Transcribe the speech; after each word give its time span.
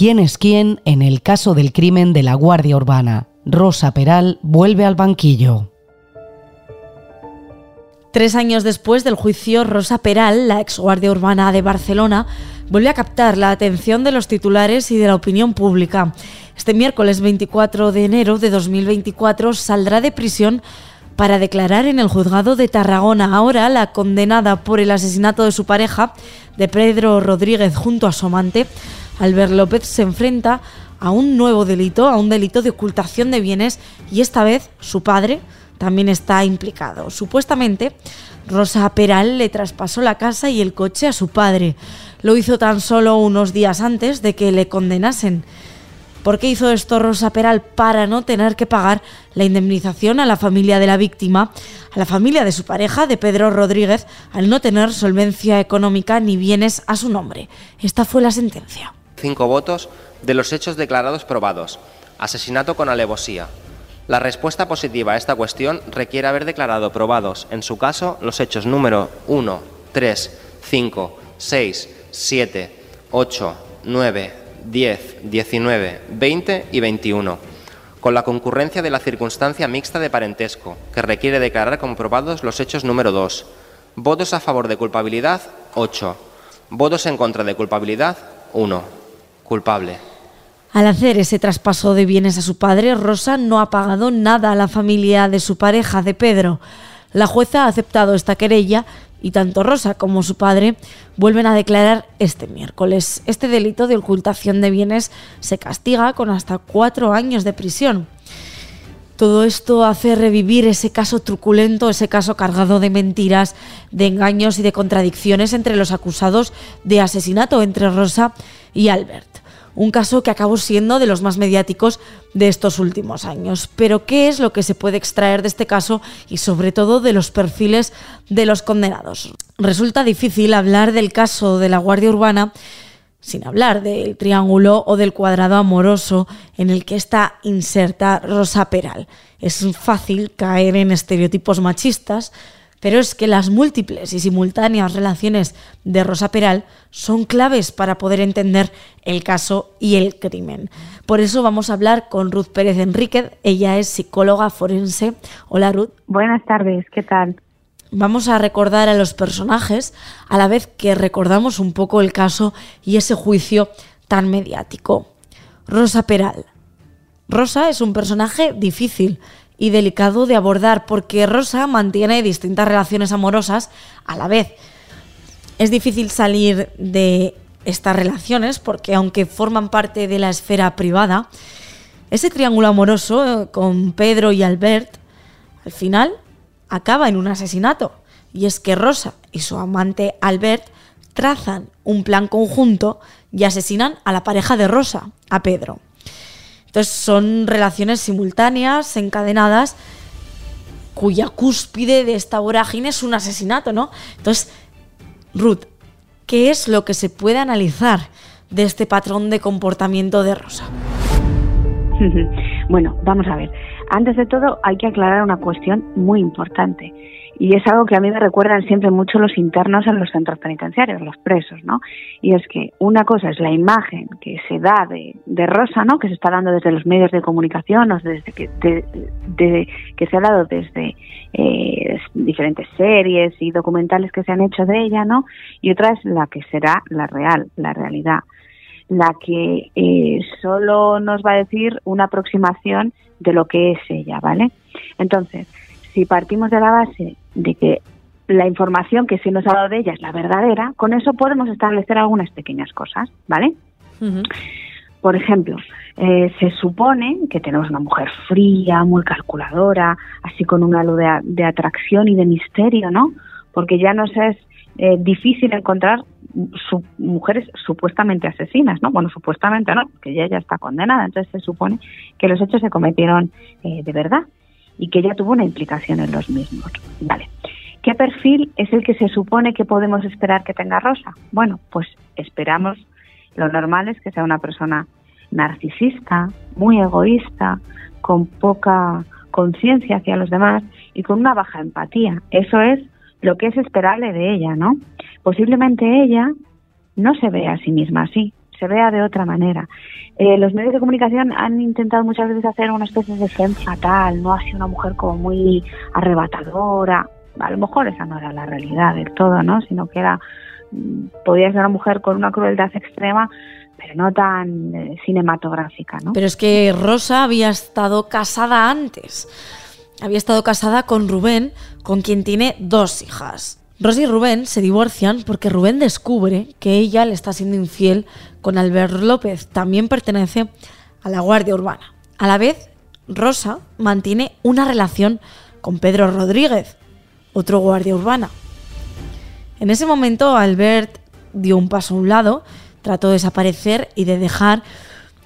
quién 0.00 0.18
es 0.18 0.38
quién 0.38 0.80
en 0.86 1.02
el 1.02 1.20
caso 1.20 1.52
del 1.52 1.74
crimen 1.74 2.14
de 2.14 2.22
la 2.22 2.32
Guardia 2.32 2.74
Urbana. 2.74 3.26
Rosa 3.44 3.92
Peral 3.92 4.38
vuelve 4.40 4.86
al 4.86 4.94
banquillo. 4.94 5.72
Tres 8.10 8.34
años 8.34 8.64
después 8.64 9.04
del 9.04 9.14
juicio, 9.14 9.62
Rosa 9.64 9.98
Peral, 9.98 10.48
la 10.48 10.62
ex 10.62 10.78
guardia 10.78 11.10
urbana 11.10 11.52
de 11.52 11.60
Barcelona, 11.60 12.26
vuelve 12.70 12.88
a 12.88 12.94
captar 12.94 13.36
la 13.36 13.50
atención 13.50 14.02
de 14.02 14.10
los 14.10 14.26
titulares 14.26 14.90
y 14.90 14.96
de 14.96 15.06
la 15.06 15.16
opinión 15.16 15.52
pública. 15.52 16.14
Este 16.56 16.72
miércoles 16.72 17.20
24 17.20 17.92
de 17.92 18.06
enero 18.06 18.38
de 18.38 18.48
2024 18.48 19.52
saldrá 19.52 20.00
de 20.00 20.12
prisión 20.12 20.62
para 21.16 21.38
declarar 21.38 21.84
en 21.84 21.98
el 21.98 22.08
juzgado 22.08 22.56
de 22.56 22.68
Tarragona. 22.68 23.36
Ahora 23.36 23.68
la 23.68 23.92
condenada 23.92 24.64
por 24.64 24.80
el 24.80 24.92
asesinato 24.92 25.44
de 25.44 25.52
su 25.52 25.66
pareja, 25.66 26.14
de 26.56 26.68
Pedro 26.68 27.20
Rodríguez, 27.20 27.76
junto 27.76 28.06
a 28.06 28.12
su 28.12 28.24
amante, 28.24 28.66
Albert 29.20 29.52
López, 29.52 29.86
se 29.86 30.02
enfrenta 30.02 30.60
a 30.98 31.10
un 31.10 31.36
nuevo 31.36 31.64
delito, 31.64 32.08
a 32.08 32.16
un 32.16 32.28
delito 32.28 32.62
de 32.62 32.70
ocultación 32.70 33.30
de 33.30 33.40
bienes 33.40 33.78
y 34.10 34.22
esta 34.22 34.42
vez 34.44 34.70
su 34.80 35.02
padre 35.02 35.40
también 35.78 36.08
está 36.08 36.44
implicado. 36.44 37.10
Supuestamente, 37.10 37.92
Rosa 38.46 38.88
Peral 38.94 39.38
le 39.38 39.48
traspasó 39.48 40.00
la 40.00 40.16
casa 40.16 40.50
y 40.50 40.60
el 40.60 40.74
coche 40.74 41.06
a 41.06 41.12
su 41.12 41.28
padre. 41.28 41.76
Lo 42.22 42.36
hizo 42.36 42.58
tan 42.58 42.80
solo 42.80 43.16
unos 43.18 43.52
días 43.52 43.80
antes 43.80 44.22
de 44.22 44.34
que 44.34 44.52
le 44.52 44.68
condenasen. 44.68 45.44
¿Por 46.22 46.38
qué 46.38 46.50
hizo 46.50 46.70
esto 46.70 46.98
Rosa 46.98 47.30
Peral? 47.30 47.62
Para 47.62 48.06
no 48.06 48.22
tener 48.22 48.56
que 48.56 48.66
pagar 48.66 49.02
la 49.34 49.44
indemnización 49.44 50.20
a 50.20 50.26
la 50.26 50.36
familia 50.36 50.78
de 50.78 50.86
la 50.86 50.98
víctima, 50.98 51.50
a 51.94 51.98
la 51.98 52.04
familia 52.04 52.44
de 52.44 52.52
su 52.52 52.64
pareja, 52.64 53.06
de 53.06 53.16
Pedro 53.16 53.50
Rodríguez, 53.50 54.06
al 54.32 54.50
no 54.50 54.60
tener 54.60 54.92
solvencia 54.92 55.60
económica 55.60 56.20
ni 56.20 56.36
bienes 56.36 56.82
a 56.86 56.96
su 56.96 57.08
nombre. 57.08 57.48
Esta 57.80 58.04
fue 58.04 58.20
la 58.20 58.30
sentencia. 58.30 58.92
Cinco 59.20 59.46
votos 59.46 59.88
de 60.22 60.34
los 60.34 60.52
hechos 60.52 60.76
declarados 60.76 61.24
probados. 61.24 61.78
Asesinato 62.18 62.74
con 62.74 62.88
alevosía. 62.88 63.48
La 64.08 64.18
respuesta 64.18 64.66
positiva 64.66 65.12
a 65.12 65.16
esta 65.16 65.36
cuestión 65.36 65.80
requiere 65.90 66.26
haber 66.26 66.44
declarado 66.44 66.90
probados, 66.90 67.46
en 67.50 67.62
su 67.62 67.78
caso, 67.78 68.18
los 68.20 68.40
hechos 68.40 68.66
número 68.66 69.08
1, 69.28 69.60
3, 69.92 70.38
5, 70.62 71.18
6, 71.38 71.88
7, 72.10 72.70
8, 73.12 73.54
9, 73.84 74.32
10, 74.64 75.16
19, 75.30 76.00
20 76.10 76.66
y 76.72 76.80
21, 76.80 77.38
con 78.00 78.14
la 78.14 78.24
concurrencia 78.24 78.82
de 78.82 78.90
la 78.90 78.98
circunstancia 78.98 79.68
mixta 79.68 80.00
de 80.00 80.10
parentesco, 80.10 80.76
que 80.92 81.02
requiere 81.02 81.38
declarar 81.38 81.78
comprobados 81.78 82.42
los 82.42 82.58
hechos 82.58 82.84
número 82.84 83.12
2. 83.12 83.46
Votos 83.94 84.34
a 84.34 84.40
favor 84.40 84.66
de 84.66 84.76
culpabilidad, 84.76 85.42
8. 85.74 86.16
Votos 86.70 87.06
en 87.06 87.16
contra 87.16 87.44
de 87.44 87.54
culpabilidad, 87.54 88.18
1. 88.54 88.99
Culpable. 89.50 89.96
Al 90.72 90.86
hacer 90.86 91.18
ese 91.18 91.40
traspaso 91.40 91.94
de 91.94 92.06
bienes 92.06 92.38
a 92.38 92.40
su 92.40 92.56
padre, 92.56 92.94
Rosa 92.94 93.36
no 93.36 93.58
ha 93.58 93.68
pagado 93.68 94.12
nada 94.12 94.52
a 94.52 94.54
la 94.54 94.68
familia 94.68 95.28
de 95.28 95.40
su 95.40 95.56
pareja, 95.56 96.02
de 96.02 96.14
Pedro. 96.14 96.60
La 97.12 97.26
jueza 97.26 97.64
ha 97.64 97.66
aceptado 97.66 98.14
esta 98.14 98.36
querella 98.36 98.86
y 99.20 99.32
tanto 99.32 99.64
Rosa 99.64 99.94
como 99.94 100.22
su 100.22 100.36
padre 100.36 100.76
vuelven 101.16 101.46
a 101.46 101.54
declarar 101.56 102.06
este 102.20 102.46
miércoles. 102.46 103.24
Este 103.26 103.48
delito 103.48 103.88
de 103.88 103.96
ocultación 103.96 104.60
de 104.60 104.70
bienes 104.70 105.10
se 105.40 105.58
castiga 105.58 106.12
con 106.12 106.30
hasta 106.30 106.58
cuatro 106.58 107.12
años 107.12 107.42
de 107.42 107.52
prisión. 107.52 108.06
Todo 109.16 109.42
esto 109.42 109.84
hace 109.84 110.14
revivir 110.14 110.64
ese 110.68 110.92
caso 110.92 111.18
truculento, 111.18 111.90
ese 111.90 112.06
caso 112.06 112.36
cargado 112.36 112.78
de 112.78 112.90
mentiras, 112.90 113.56
de 113.90 114.06
engaños 114.06 114.60
y 114.60 114.62
de 114.62 114.70
contradicciones 114.70 115.52
entre 115.54 115.74
los 115.74 115.90
acusados 115.90 116.52
de 116.84 117.00
asesinato 117.00 117.62
entre 117.62 117.90
Rosa 117.90 118.32
y 118.72 118.90
Albert 118.90 119.39
un 119.80 119.90
caso 119.90 120.22
que 120.22 120.30
acabó 120.30 120.58
siendo 120.58 120.98
de 120.98 121.06
los 121.06 121.22
más 121.22 121.38
mediáticos 121.38 122.00
de 122.34 122.48
estos 122.48 122.78
últimos 122.78 123.24
años. 123.24 123.66
Pero 123.76 124.04
¿qué 124.04 124.28
es 124.28 124.38
lo 124.38 124.52
que 124.52 124.62
se 124.62 124.74
puede 124.74 124.98
extraer 124.98 125.40
de 125.40 125.48
este 125.48 125.66
caso 125.66 126.02
y 126.28 126.36
sobre 126.36 126.70
todo 126.70 127.00
de 127.00 127.14
los 127.14 127.30
perfiles 127.30 127.94
de 128.28 128.44
los 128.44 128.60
condenados? 128.60 129.32
Resulta 129.56 130.04
difícil 130.04 130.52
hablar 130.52 130.92
del 130.92 131.14
caso 131.14 131.58
de 131.58 131.70
la 131.70 131.78
Guardia 131.78 132.10
Urbana 132.10 132.52
sin 133.22 133.46
hablar 133.46 133.82
del 133.82 134.18
triángulo 134.18 134.84
o 134.86 134.98
del 134.98 135.14
cuadrado 135.14 135.54
amoroso 135.54 136.28
en 136.58 136.68
el 136.68 136.84
que 136.84 136.96
está 136.96 137.36
inserta 137.42 138.18
Rosa 138.18 138.68
Peral. 138.68 139.08
Es 139.38 139.66
fácil 139.78 140.32
caer 140.36 140.76
en 140.76 140.90
estereotipos 140.90 141.58
machistas, 141.60 142.32
pero 142.80 142.98
es 142.98 143.14
que 143.14 143.26
las 143.26 143.50
múltiples 143.50 144.12
y 144.12 144.20
simultáneas 144.20 144.94
relaciones 144.94 145.54
de 145.84 146.02
Rosa 146.02 146.30
Peral 146.30 146.64
son 146.90 147.24
claves 147.24 147.72
para 147.72 147.98
poder 147.98 148.20
entender 148.20 148.72
el 149.02 149.22
caso 149.22 149.76
y 149.78 149.96
el 149.96 150.18
crimen. 150.18 150.70
Por 151.06 151.20
eso 151.20 151.42
vamos 151.42 151.70
a 151.70 151.74
hablar 151.74 152.08
con 152.08 152.32
Ruth 152.32 152.48
Pérez 152.48 152.78
Enríquez. 152.78 153.32
Ella 153.42 153.78
es 153.78 153.88
psicóloga 153.88 154.50
forense. 154.50 155.14
Hola 155.48 155.72
Ruth. 155.72 155.90
Buenas 156.06 156.44
tardes, 156.44 156.86
¿qué 156.92 157.02
tal? 157.02 157.36
Vamos 157.92 158.28
a 158.28 158.38
recordar 158.38 158.88
a 158.88 158.94
los 158.94 159.14
personajes 159.14 159.94
a 160.28 160.38
la 160.38 160.48
vez 160.48 160.66
que 160.68 160.94
recordamos 160.94 161.58
un 161.58 161.72
poco 161.72 162.00
el 162.00 162.12
caso 162.12 162.54
y 162.84 162.96
ese 162.96 163.14
juicio 163.14 163.68
tan 164.08 164.30
mediático. 164.30 165.08
Rosa 165.66 166.04
Peral. 166.04 166.46
Rosa 167.28 167.68
es 167.68 167.80
un 167.80 167.92
personaje 167.92 168.52
difícil 168.52 169.20
y 169.60 169.68
delicado 169.68 170.24
de 170.24 170.34
abordar 170.34 170.86
porque 170.86 171.26
Rosa 171.26 171.66
mantiene 171.66 172.22
distintas 172.22 172.66
relaciones 172.66 173.12
amorosas 173.12 173.68
a 174.06 174.16
la 174.16 174.26
vez. 174.26 174.54
Es 175.58 175.70
difícil 175.70 176.10
salir 176.10 176.70
de 176.78 177.36
estas 177.66 177.94
relaciones 177.94 178.58
porque 178.58 178.94
aunque 178.94 179.26
forman 179.26 179.68
parte 179.68 180.08
de 180.08 180.18
la 180.18 180.30
esfera 180.30 180.74
privada, 180.76 181.28
ese 182.10 182.30
triángulo 182.30 182.68
amoroso 182.68 183.42
eh, 183.42 183.50
con 183.50 183.92
Pedro 183.92 184.32
y 184.32 184.42
Albert 184.42 184.96
al 185.66 185.72
final 185.72 186.14
acaba 186.70 187.10
en 187.10 187.16
un 187.16 187.28
asesinato. 187.28 187.92
Y 188.32 188.46
es 188.46 188.60
que 188.60 188.74
Rosa 188.74 189.12
y 189.30 189.40
su 189.40 189.58
amante 189.58 190.14
Albert 190.22 190.64
trazan 191.12 191.68
un 191.84 192.02
plan 192.02 192.28
conjunto 192.28 192.98
y 193.30 193.44
asesinan 193.44 193.96
a 194.04 194.12
la 194.12 194.24
pareja 194.24 194.56
de 194.56 194.68
Rosa, 194.68 195.10
a 195.28 195.42
Pedro. 195.42 195.80
Entonces 196.70 196.92
son 196.92 197.48
relaciones 197.48 197.98
simultáneas, 197.98 198.96
encadenadas, 198.96 199.76
cuya 200.94 201.28
cúspide 201.28 202.04
de 202.04 202.14
esta 202.14 202.38
vorágine 202.38 202.90
es 202.90 203.02
un 203.02 203.12
asesinato, 203.12 203.72
¿no? 203.72 203.90
Entonces, 204.18 204.54
Ruth, 205.34 205.64
¿qué 206.26 206.50
es 206.50 206.68
lo 206.68 206.84
que 206.84 206.94
se 206.94 207.10
puede 207.10 207.38
analizar 207.38 207.98
de 208.50 208.62
este 208.62 208.86
patrón 208.86 209.30
de 209.30 209.40
comportamiento 209.40 210.22
de 210.22 210.34
Rosa? 210.36 210.64
Bueno, 212.68 212.96
vamos 213.02 213.26
a 213.26 213.34
ver. 213.34 213.50
Antes 213.90 214.16
de 214.16 214.26
todo, 214.26 214.60
hay 214.62 214.76
que 214.76 214.86
aclarar 214.86 215.24
una 215.24 215.38
cuestión 215.38 215.84
muy 215.96 216.20
importante. 216.20 216.94
Y 217.40 217.56
es 217.56 217.66
algo 217.66 217.86
que 217.86 217.96
a 217.96 218.00
mí 218.00 218.10
me 218.10 218.20
recuerdan 218.20 218.62
siempre 218.64 218.90
mucho 218.90 219.18
los 219.18 219.38
internos 219.38 219.86
en 219.86 219.98
los 219.98 220.10
centros 220.10 220.38
penitenciarios, 220.38 221.00
los 221.00 221.16
presos, 221.16 221.58
¿no? 221.64 221.80
Y 222.20 222.34
es 222.34 222.46
que 222.48 222.74
una 222.78 223.04
cosa 223.04 223.30
es 223.30 223.40
la 223.40 223.50
imagen 223.50 224.08
que 224.20 224.36
se 224.46 224.58
da 224.58 224.86
de, 224.86 225.46
Rosa, 225.46 225.86
¿no? 225.86 225.98
Que 225.98 226.08
se 226.08 226.14
está 226.14 226.30
dando 226.30 226.52
desde 226.52 226.70
los 226.70 226.84
medios 226.84 227.10
de 227.10 227.22
comunicación, 227.22 227.92
o 227.92 227.98
desde 227.98 228.30
que, 228.32 228.50
que 229.96 230.06
se 230.06 230.16
ha 230.18 230.20
dado 230.20 230.44
desde 230.44 230.94
eh, 231.32 231.98
diferentes 232.12 232.68
series 232.76 233.32
y 233.40 233.52
documentales 233.52 234.12
que 234.12 234.22
se 234.22 234.32
han 234.32 234.42
hecho 234.42 234.66
de 234.66 234.78
ella, 234.78 235.06
¿no? 235.06 235.24
Y 235.62 235.70
otra 235.70 235.92
es 235.92 236.04
la 236.04 236.26
que 236.26 236.42
será 236.50 236.82
la 236.90 237.06
real, 237.06 237.46
la 237.56 237.72
realidad 237.72 238.20
la 238.90 239.14
que 239.24 239.70
eh, 239.76 240.18
solo 240.42 240.98
nos 240.98 241.22
va 241.22 241.34
a 241.34 241.36
decir 241.36 241.80
una 241.84 242.04
aproximación 242.04 242.92
de 243.20 243.32
lo 243.32 243.44
que 243.44 243.70
es 243.70 243.78
ella, 243.88 244.18
¿vale? 244.20 244.50
Entonces, 244.98 245.46
si 245.92 246.04
partimos 246.06 246.50
de 246.50 246.58
la 246.58 246.72
base 246.72 247.16
de 247.34 247.54
que 247.54 247.78
la 248.28 248.46
información 248.46 249.06
que 249.06 249.18
se 249.18 249.30
nos 249.30 249.46
ha 249.46 249.54
dado 249.54 249.68
de 249.68 249.78
ella 249.78 249.92
es 249.92 250.00
la 250.00 250.12
verdadera, 250.12 250.72
con 250.76 250.92
eso 250.92 251.12
podemos 251.14 251.48
establecer 251.48 251.98
algunas 251.98 252.30
pequeñas 252.30 252.72
cosas, 252.72 253.10
¿vale? 253.26 253.54
Por 255.00 255.16
ejemplo, 255.16 255.56
eh, 255.96 256.32
se 256.38 256.50
supone 256.52 257.18
que 257.28 257.40
tenemos 257.40 257.70
una 257.70 257.80
mujer 257.80 258.08
fría, 258.28 258.84
muy 258.84 259.02
calculadora, 259.02 259.96
así 260.22 260.44
con 260.44 260.62
una 260.62 260.84
luz 260.84 261.00
de, 261.22 261.44
atracción 261.44 262.08
y 262.08 262.14
de 262.14 262.26
misterio, 262.26 262.90
¿no? 262.90 263.12
Porque 263.52 263.78
ya 263.78 263.94
nos 263.94 264.10
es 264.16 264.36
eh, 264.78 264.96
difícil 264.98 265.52
encontrar 265.52 266.00
mujeres 266.98 267.50
supuestamente 267.66 268.28
asesinas, 268.28 268.80
¿no? 268.82 268.90
Bueno, 268.92 269.08
supuestamente 269.08 269.74
no, 269.74 269.82
que 270.00 270.10
ella 270.10 270.28
ya 270.28 270.38
está 270.38 270.58
condenada, 270.58 271.04
entonces 271.04 271.30
se 271.32 271.40
supone 271.40 271.78
que 272.18 272.28
los 272.28 272.40
hechos 272.40 272.60
se 272.60 272.70
cometieron 272.70 273.32
eh, 273.64 273.82
de 273.82 273.92
verdad 273.92 274.22
y 274.80 274.88
que 274.88 275.00
ella 275.00 275.14
tuvo 275.14 275.32
una 275.32 275.44
implicación 275.44 276.00
en 276.00 276.10
los 276.10 276.28
mismos. 276.28 276.72
Vale. 277.02 277.28
¿Qué 277.82 277.94
perfil 277.94 278.50
es 278.56 278.72
el 278.72 278.82
que 278.82 278.94
se 278.94 279.08
supone 279.08 279.52
que 279.52 279.64
podemos 279.64 280.04
esperar 280.04 280.42
que 280.42 280.54
tenga 280.54 280.80
Rosa? 280.80 281.12
Bueno, 281.32 281.60
pues 281.70 281.86
esperamos, 282.16 282.78
lo 283.36 283.48
normal 283.48 283.88
es 283.88 284.00
que 284.00 284.10
sea 284.10 284.24
una 284.24 284.38
persona 284.38 284.86
narcisista, 285.30 286.28
muy 286.56 286.80
egoísta, 286.80 287.60
con 288.00 288.26
poca 288.26 289.04
conciencia 289.30 289.96
hacia 289.96 290.16
los 290.16 290.30
demás 290.30 290.62
y 290.94 291.02
con 291.02 291.20
una 291.20 291.34
baja 291.34 291.60
empatía. 291.60 292.22
Eso 292.30 292.60
es 292.60 292.80
lo 293.20 293.36
que 293.36 293.46
es 293.48 293.56
esperable 293.56 294.12
de 294.12 294.34
ella, 294.34 294.56
¿no? 294.56 294.76
Posiblemente 295.22 296.02
ella 296.02 296.30
no 296.96 297.14
se 297.14 297.28
ve 297.28 297.46
a 297.48 297.58
sí 297.58 297.70
misma 297.70 298.02
así, 298.02 298.32
se 298.60 298.68
vea 298.68 298.90
de 298.90 299.02
otra 299.02 299.24
manera. 299.24 299.68
Eh, 300.16 300.36
los 300.36 300.52
medios 300.52 300.74
de 300.74 300.80
comunicación 300.80 301.32
han 301.32 301.60
intentado 301.60 302.04
muchas 302.04 302.28
veces 302.28 302.44
hacer 302.44 302.70
una 302.70 302.84
especie 302.84 303.16
de 303.16 303.28
femme 303.28 303.54
fatal, 303.54 304.22
no 304.22 304.34
así 304.34 304.52
una 304.54 304.66
mujer 304.66 304.94
como 304.94 305.16
muy 305.16 305.64
arrebatadora. 305.94 307.08
A 307.40 307.50
lo 307.50 307.58
mejor 307.58 307.88
esa 307.88 308.04
no 308.04 308.18
era 308.18 308.32
la 308.32 308.44
realidad 308.44 308.94
del 308.94 309.12
todo, 309.14 309.42
¿no? 309.42 309.62
Sino 309.62 309.86
que 309.86 309.98
era 309.98 310.20
mm, 310.70 311.06
podía 311.24 311.50
ser 311.50 311.60
una 311.60 311.70
mujer 311.70 312.02
con 312.02 312.16
una 312.16 312.30
crueldad 312.30 312.70
extrema, 312.74 313.30
pero 313.78 313.94
no 313.94 314.12
tan 314.12 314.74
eh, 314.74 314.96
cinematográfica, 315.06 315.98
¿no? 316.04 316.12
Pero 316.12 316.26
es 316.26 316.36
que 316.36 316.74
Rosa 316.78 317.24
había 317.24 317.48
estado 317.48 318.08
casada 318.08 318.70
antes. 318.70 319.26
Había 320.02 320.18
estado 320.18 320.44
casada 320.44 320.84
con 320.84 321.08
Rubén, 321.08 321.52
con 321.82 322.02
quien 322.02 322.24
tiene 322.24 322.56
dos 322.58 323.02
hijas. 323.02 323.59
Rosa 323.80 324.02
y 324.02 324.06
Rubén 324.06 324.44
se 324.44 324.60
divorcian 324.60 325.22
porque 325.24 325.48
Rubén 325.48 325.78
descubre 325.78 326.54
que 326.60 326.74
ella 326.74 327.06
le 327.06 327.14
está 327.14 327.32
siendo 327.32 327.56
infiel 327.56 328.04
con 328.42 328.58
Albert 328.58 328.92
López, 328.92 329.46
también 329.46 329.88
pertenece 329.88 330.48
a 331.02 331.08
la 331.08 331.20
Guardia 331.20 331.54
Urbana. 331.54 331.94
A 332.18 332.28
la 332.28 332.36
vez, 332.36 332.68
Rosa 333.08 333.60
mantiene 333.78 334.32
una 334.42 334.66
relación 334.66 335.18
con 335.62 335.78
Pedro 335.78 336.10
Rodríguez, 336.10 336.76
otro 337.32 337.60
guardia 337.60 337.94
urbana. 337.94 338.28
En 339.60 339.70
ese 339.70 339.86
momento, 339.86 340.36
Albert 340.36 340.98
dio 341.32 341.56
un 341.56 341.70
paso 341.70 341.94
a 341.94 341.98
un 341.98 342.08
lado, 342.10 342.44
trató 342.82 343.08
de 343.08 343.14
desaparecer 343.14 343.88
y 343.94 344.04
de 344.04 344.18
dejar 344.18 344.62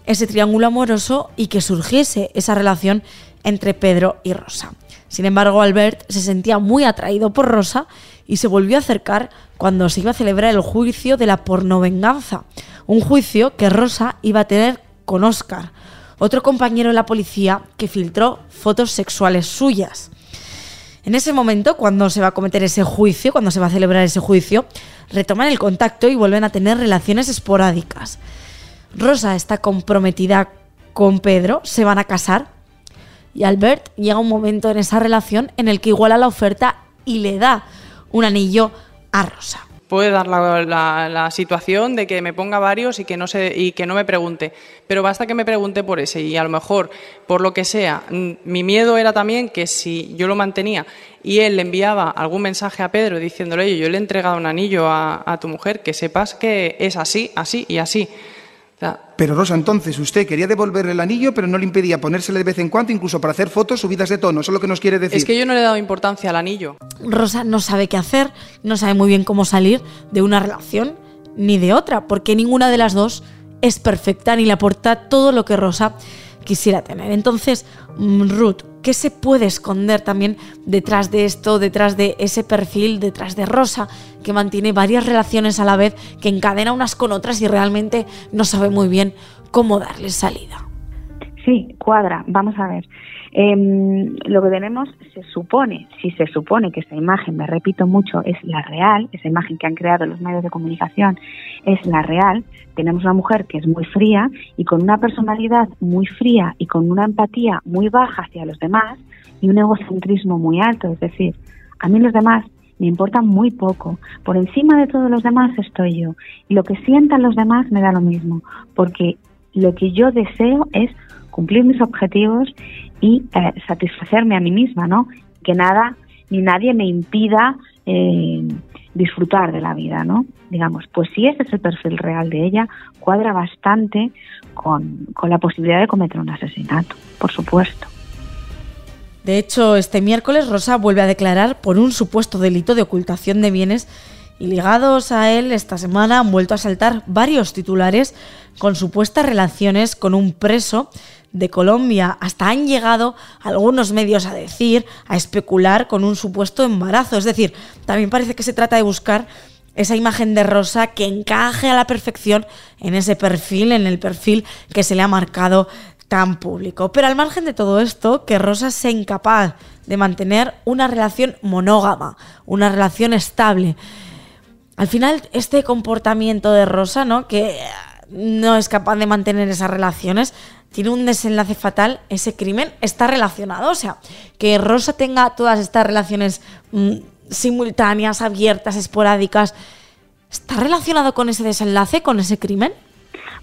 ese 0.07 0.29
triángulo 0.29 0.69
amoroso 0.69 1.31
y 1.35 1.49
que 1.49 1.61
surgiese 1.61 2.31
esa 2.35 2.55
relación 2.55 3.03
entre 3.43 3.75
Pedro 3.75 4.19
y 4.23 4.33
Rosa. 4.33 4.73
Sin 5.09 5.27
embargo, 5.27 5.61
Albert 5.61 6.05
se 6.09 6.21
sentía 6.21 6.59
muy 6.59 6.85
atraído 6.85 7.33
por 7.33 7.47
Rosa 7.47 7.87
y 8.27 8.39
se 8.39 8.49
volvió 8.49 8.77
a 8.77 8.81
acercar 8.81 9.31
cuando 9.59 9.89
se 9.89 10.01
iba 10.01 10.11
a 10.11 10.15
celebrar 10.15 10.55
el 10.55 10.61
juicio 10.61 11.17
de 11.17 11.27
la 11.27 11.45
pornovenganza, 11.45 12.45
un 12.87 13.01
juicio 13.01 13.57
que 13.57 13.71
Rosa 13.71 14.17
iba 14.23 14.41
a 14.41 14.49
tener 14.49 14.81
con 15.05 15.25
Oscar, 15.25 15.73
otro 16.19 16.43
compañero 16.43 16.91
de 16.91 16.95
la 16.95 17.07
policía 17.07 17.63
que 17.77 17.89
filtró 17.89 18.41
fotos 18.49 18.91
sexuales 18.91 19.47
suyas. 19.47 20.11
En 21.05 21.15
ese 21.15 21.35
momento, 21.35 21.77
cuando 21.77 22.09
se 22.09 22.23
va 22.23 22.29
a 22.29 22.35
cometer 22.35 22.63
ese 22.63 22.83
juicio, 22.83 23.33
cuando 23.33 23.51
se 23.51 23.61
va 23.61 23.67
a 23.67 23.71
celebrar 23.71 24.05
ese 24.05 24.21
juicio, 24.21 24.65
retoman 25.11 25.49
el 25.49 25.59
contacto 25.59 26.09
y 26.09 26.15
vuelven 26.15 26.45
a 26.45 26.51
tener 26.51 26.79
relaciones 26.79 27.29
esporádicas. 27.29 28.19
Rosa 28.97 29.35
está 29.35 29.59
comprometida 29.59 30.49
con 30.95 31.19
Pedro, 31.19 31.61
se 31.65 31.85
van 31.85 31.99
a 31.99 32.05
casar 32.05 32.49
y 33.35 33.43
Albert 33.43 33.91
llega 33.97 34.19
un 34.19 34.29
momento 34.29 34.71
en 34.71 34.79
esa 34.79 34.99
relación 35.01 35.53
en 35.57 35.69
el 35.69 35.81
que 35.81 35.91
iguala 35.91 36.17
la 36.17 36.29
oferta 36.29 36.77
y 37.05 37.19
le 37.19 37.39
da 37.39 37.65
un 38.15 38.25
anillo 38.25 38.71
a 39.11 39.27
Rosa. 39.27 39.67
Puede 39.89 40.11
dar 40.11 40.27
la, 40.29 41.29
situación 41.33 41.97
de 41.97 42.07
que 42.07 42.23
me 42.23 42.33
ponga 42.33 42.59
varios 42.59 43.01
y 43.01 43.05
que, 43.05 43.17
no 43.17 43.27
se, 43.27 43.53
y 43.55 43.73
que 43.73 43.87
no 43.87 43.95
me 43.95 44.05
pregunte, 44.05 44.53
pero 44.87 45.03
basta 45.03 45.27
que 45.27 45.35
me 45.35 45.45
pregunte 45.45 45.83
por 45.83 45.99
ese 46.01 46.23
y 46.23 46.37
a 46.37 46.45
lo 46.45 46.49
mejor, 46.49 46.91
por 47.27 47.41
lo 47.41 47.53
que 47.53 47.65
sea, 47.65 48.05
mi 48.11 48.63
miedo 48.63 48.97
era 48.99 49.13
también 49.13 49.49
que 49.49 49.67
si 49.67 50.15
yo 50.17 50.27
lo 50.29 50.37
mantenía 50.37 50.87
y 51.23 51.41
él 51.41 51.57
le 51.57 51.63
enviaba 51.63 52.11
algún 52.11 52.43
mensaje 52.43 52.83
a 52.83 52.91
Pedro 52.91 53.19
diciéndole, 53.19 53.77
yo 53.77 53.89
le 53.89 53.99
he 53.99 54.01
entregado 54.01 54.37
un 54.37 54.47
anillo 54.47 54.87
a 54.89 55.39
tu 55.41 55.49
mujer, 55.49 55.81
que 55.81 55.93
sepas 55.93 56.35
que 56.35 56.77
es 56.79 56.97
así, 56.97 57.33
así 57.35 57.67
y 57.69 57.79
así. 57.79 58.09
Pero 59.17 59.35
Rosa, 59.35 59.55
entonces 59.55 59.99
usted 59.99 60.27
quería 60.27 60.47
devolverle 60.47 60.93
el 60.93 61.01
anillo, 61.01 61.33
pero 61.33 61.47
no 61.47 61.57
le 61.59 61.65
impedía 61.65 62.01
ponérsele 62.01 62.39
de 62.41 62.45
vez 62.45 62.59
en 62.59 62.69
cuando, 62.69 62.93
incluso 62.93 63.21
para 63.21 63.33
hacer 63.33 63.49
fotos 63.49 63.81
subidas 63.81 64.09
de 64.09 64.19
tono. 64.19 64.41
Eso 64.41 64.51
es 64.51 64.55
lo 64.55 64.61
que 64.61 64.67
nos 64.67 64.81
quiere 64.81 64.99
decir. 64.99 65.17
Es 65.17 65.25
que 65.25 65.39
yo 65.39 65.47
no 65.47 65.55
le 65.55 65.61
he 65.61 65.63
dado 65.63 65.77
importancia 65.77 66.31
al 66.31 66.37
anillo. 66.37 66.77
Rosa 67.01 67.45
no 67.45 67.61
sabe 67.61 67.89
qué 67.89 67.97
hacer, 67.97 68.33
no 68.63 68.77
sabe 68.77 68.95
muy 68.95 69.09
bien 69.09 69.25
cómo 69.25 69.45
salir 69.45 69.81
de 70.11 70.23
una 70.23 70.41
relación 70.41 70.97
ni 71.37 71.59
de 71.59 71.73
otra, 71.73 72.07
porque 72.07 72.37
ninguna 72.37 72.71
de 72.71 72.79
las 72.79 72.95
dos 72.95 73.23
es 73.61 73.79
perfecta 73.79 74.37
ni 74.37 74.45
le 74.45 74.53
aporta 74.53 75.09
todo 75.09 75.33
lo 75.33 75.45
que 75.45 75.57
Rosa 75.57 75.95
quisiera 76.45 76.83
tener. 76.83 77.11
Entonces, 77.11 77.67
mm, 77.99 78.29
Ruth, 78.29 78.63
¿qué 78.83 78.95
se 78.95 79.11
puede 79.11 79.47
esconder 79.47 80.01
también 80.01 80.37
detrás 80.67 81.11
de 81.11 81.25
esto, 81.25 81.59
detrás 81.59 81.97
de 81.97 82.15
ese 82.19 82.45
perfil, 82.45 83.01
detrás 83.01 83.37
de 83.37 83.47
Rosa, 83.47 83.89
que 84.23 84.33
mantiene 84.33 84.73
varias 84.73 85.07
relaciones 85.07 85.59
a 85.61 85.65
la 85.65 85.77
vez, 85.77 85.95
que 86.21 86.29
encadena 86.29 86.73
unas 86.73 86.95
con 86.95 87.13
otras 87.13 87.41
y 87.41 87.49
realmente 87.49 88.07
no 88.33 88.45
sabe 88.45 88.71
muy 88.71 88.89
bien 88.89 89.15
cómo 89.51 89.79
darle 89.79 90.11
salida? 90.11 90.69
Sí, 91.45 91.75
cuadra. 91.79 92.25
Vamos 92.27 92.55
a 92.59 92.69
ver. 92.69 92.89
Em, 93.37 94.15
lo 94.27 94.43
que 94.43 94.49
tenemos 94.49 94.89
se 95.13 95.25
supone, 95.25 95.89
si 96.01 96.13
se 96.13 96.27
supone 96.29 96.71
que 96.71 96.79
esta 96.79 96.95
imagen, 96.95 97.37
me 97.37 97.49
repito 97.49 97.85
mucho, 97.85 98.23
es 98.25 98.37
la 98.45 98.63
real, 98.63 99.09
esa 99.11 99.27
imagen 99.27 99.59
que 99.59 99.67
han 99.67 99.75
creado 99.75 100.07
los 100.07 100.21
medios 100.21 100.45
de 100.45 100.51
comunicación 100.51 101.19
es 101.67 101.85
la 101.85 102.03
real, 102.03 102.45
tenemos 102.77 103.03
una 103.03 103.13
mujer 103.13 103.47
que 103.47 103.59
es 103.59 103.67
muy 103.67 103.85
fría 103.87 104.31
y 104.57 104.65
con 104.65 104.83
una 104.83 104.99
personalidad 104.99 105.69
muy 105.81 106.07
fría 106.07 106.55
y 106.59 106.67
con 106.67 106.89
una 106.89 107.07
empatía 107.07 107.61
muy 107.65 107.89
baja 107.89 108.23
hacia 108.23 108.45
los 108.47 108.61
demás 108.61 109.01
y 109.41 109.51
un 109.51 109.59
egocentrismo 109.59 110.39
muy 110.39 110.61
alto, 110.61 110.93
es 110.93 111.01
decir, 111.01 111.35
a 111.81 111.89
mí 111.89 111.99
los 111.99 112.13
demás 112.13 112.45
me 112.79 112.87
importan 112.87 113.27
muy 113.27 113.51
poco, 113.51 113.99
por 114.23 114.37
encima 114.37 114.79
de 114.79 114.87
todos 114.87 115.11
los 115.11 115.25
demás 115.25 115.59
estoy 115.59 116.03
yo. 116.03 116.15
Y 116.49 116.55
lo 116.55 116.63
que 116.63 116.77
sientan 116.85 117.23
los 117.23 117.35
demás 117.35 117.71
me 117.73 117.81
da 117.81 117.91
lo 117.91 118.01
mismo, 118.01 118.43
porque 118.75 119.17
lo 119.55 119.75
que 119.75 119.93
yo 119.93 120.11
deseo 120.13 120.67
es 120.73 120.91
cumplir 121.35 121.65
mis 121.65 121.81
objetivos 121.81 122.49
y 123.01 123.25
eh, 123.35 123.53
satisfacerme 123.67 124.37
a 124.37 124.41
mí 124.41 124.53
misma, 124.53 124.87
¿no? 124.87 125.09
Que 125.43 125.53
nada 125.53 125.97
ni 126.31 126.43
nadie 126.43 126.73
me 126.75 126.87
impida 126.87 127.57
eh, 127.87 128.47
disfrutar 128.95 129.51
de 129.51 129.61
la 129.61 129.75
vida, 129.75 130.05
¿no? 130.05 130.27
Digamos, 130.49 130.85
pues 130.93 131.09
si 131.13 131.27
ese 131.27 131.43
es 131.43 131.53
el 131.53 131.59
perfil 131.59 131.99
real 131.99 132.31
de 132.31 132.47
ella, 132.47 132.69
cuadra 133.01 133.33
bastante 133.33 134.13
con, 134.55 135.09
con 135.13 135.29
la 135.29 135.39
posibilidad 135.39 135.81
de 135.81 135.89
cometer 135.89 136.21
un 136.21 136.31
asesinato, 136.31 136.95
por 137.19 137.33
supuesto. 137.33 137.89
De 139.25 139.37
hecho, 139.37 139.75
este 139.75 140.01
miércoles 140.01 140.49
Rosa 140.49 140.77
vuelve 140.77 141.01
a 141.01 141.07
declarar 141.07 141.61
por 141.61 141.79
un 141.79 141.91
supuesto 141.91 142.39
delito 142.39 142.77
de 142.77 142.83
ocultación 142.83 143.43
de 143.43 143.51
bienes 143.51 143.89
y 144.39 144.47
ligados 144.47 145.13
a 145.13 145.31
él 145.33 145.53
esta 145.53 145.79
semana 145.79 146.21
han 146.21 146.31
vuelto 146.31 146.55
a 146.55 146.59
saltar 146.59 147.03
varios 147.07 147.53
titulares 147.53 148.15
con 148.59 148.75
supuestas 148.77 149.27
relaciones 149.27 149.97
con 149.97 150.15
un 150.15 150.33
preso 150.33 150.91
de 151.33 151.51
Colombia. 151.51 152.17
Hasta 152.21 152.49
han 152.49 152.67
llegado 152.67 153.15
algunos 153.41 153.93
medios 153.93 154.27
a 154.27 154.35
decir, 154.35 154.87
a 155.07 155.17
especular 155.17 155.89
con 155.89 156.05
un 156.05 156.17
supuesto 156.17 156.63
embarazo. 156.65 157.17
Es 157.17 157.25
decir, 157.25 157.53
también 157.85 158.11
parece 158.11 158.35
que 158.35 158.43
se 158.43 158.53
trata 158.53 158.77
de 158.77 158.83
buscar 158.83 159.27
esa 159.75 159.97
imagen 159.97 160.35
de 160.35 160.45
Rosa 160.45 160.89
que 160.89 161.05
encaje 161.05 161.69
a 161.69 161.75
la 161.75 161.87
perfección 161.87 162.47
en 162.81 162.95
ese 162.95 163.17
perfil, 163.17 163.73
en 163.73 163.87
el 163.87 163.99
perfil 163.99 164.45
que 164.73 164.85
se 164.85 164.95
le 164.95 165.03
ha 165.03 165.09
marcado 165.09 165.69
tan 166.09 166.37
público. 166.37 166.93
Pero 166.93 167.09
al 167.09 167.17
margen 167.17 167.45
de 167.45 167.55
todo 167.55 167.81
esto, 167.81 168.25
que 168.25 168.39
Rosa 168.39 168.71
sea 168.71 168.93
incapaz 168.93 169.55
de 169.87 169.97
mantener 169.97 170.55
una 170.65 170.87
relación 170.87 171.37
monógama, 171.43 172.17
una 172.47 172.69
relación 172.69 173.13
estable. 173.13 173.77
Al 174.77 174.89
final, 174.89 175.23
este 175.33 175.63
comportamiento 175.63 176.53
de 176.53 176.65
Rosa, 176.65 177.05
¿no? 177.05 177.29
Que 177.29 177.59
no 178.11 178.57
es 178.57 178.69
capaz 178.69 178.97
de 178.97 179.07
mantener 179.07 179.49
esas 179.49 179.71
relaciones, 179.71 180.35
tiene 180.73 180.91
un 180.91 181.07
desenlace 181.07 181.55
fatal, 181.55 182.01
ese 182.09 182.35
crimen 182.35 182.73
está 182.81 183.07
relacionado. 183.07 183.71
O 183.71 183.75
sea, 183.75 183.99
que 184.39 184.59
Rosa 184.59 184.95
tenga 184.95 185.31
todas 185.37 185.61
estas 185.61 185.87
relaciones 185.87 186.41
mm, 186.73 186.97
simultáneas, 187.31 188.23
abiertas, 188.23 188.77
esporádicas, 188.77 189.55
¿está 190.31 190.57
relacionado 190.57 191.15
con 191.15 191.29
ese 191.29 191.45
desenlace, 191.45 192.03
con 192.03 192.19
ese 192.19 192.39
crimen? 192.39 192.73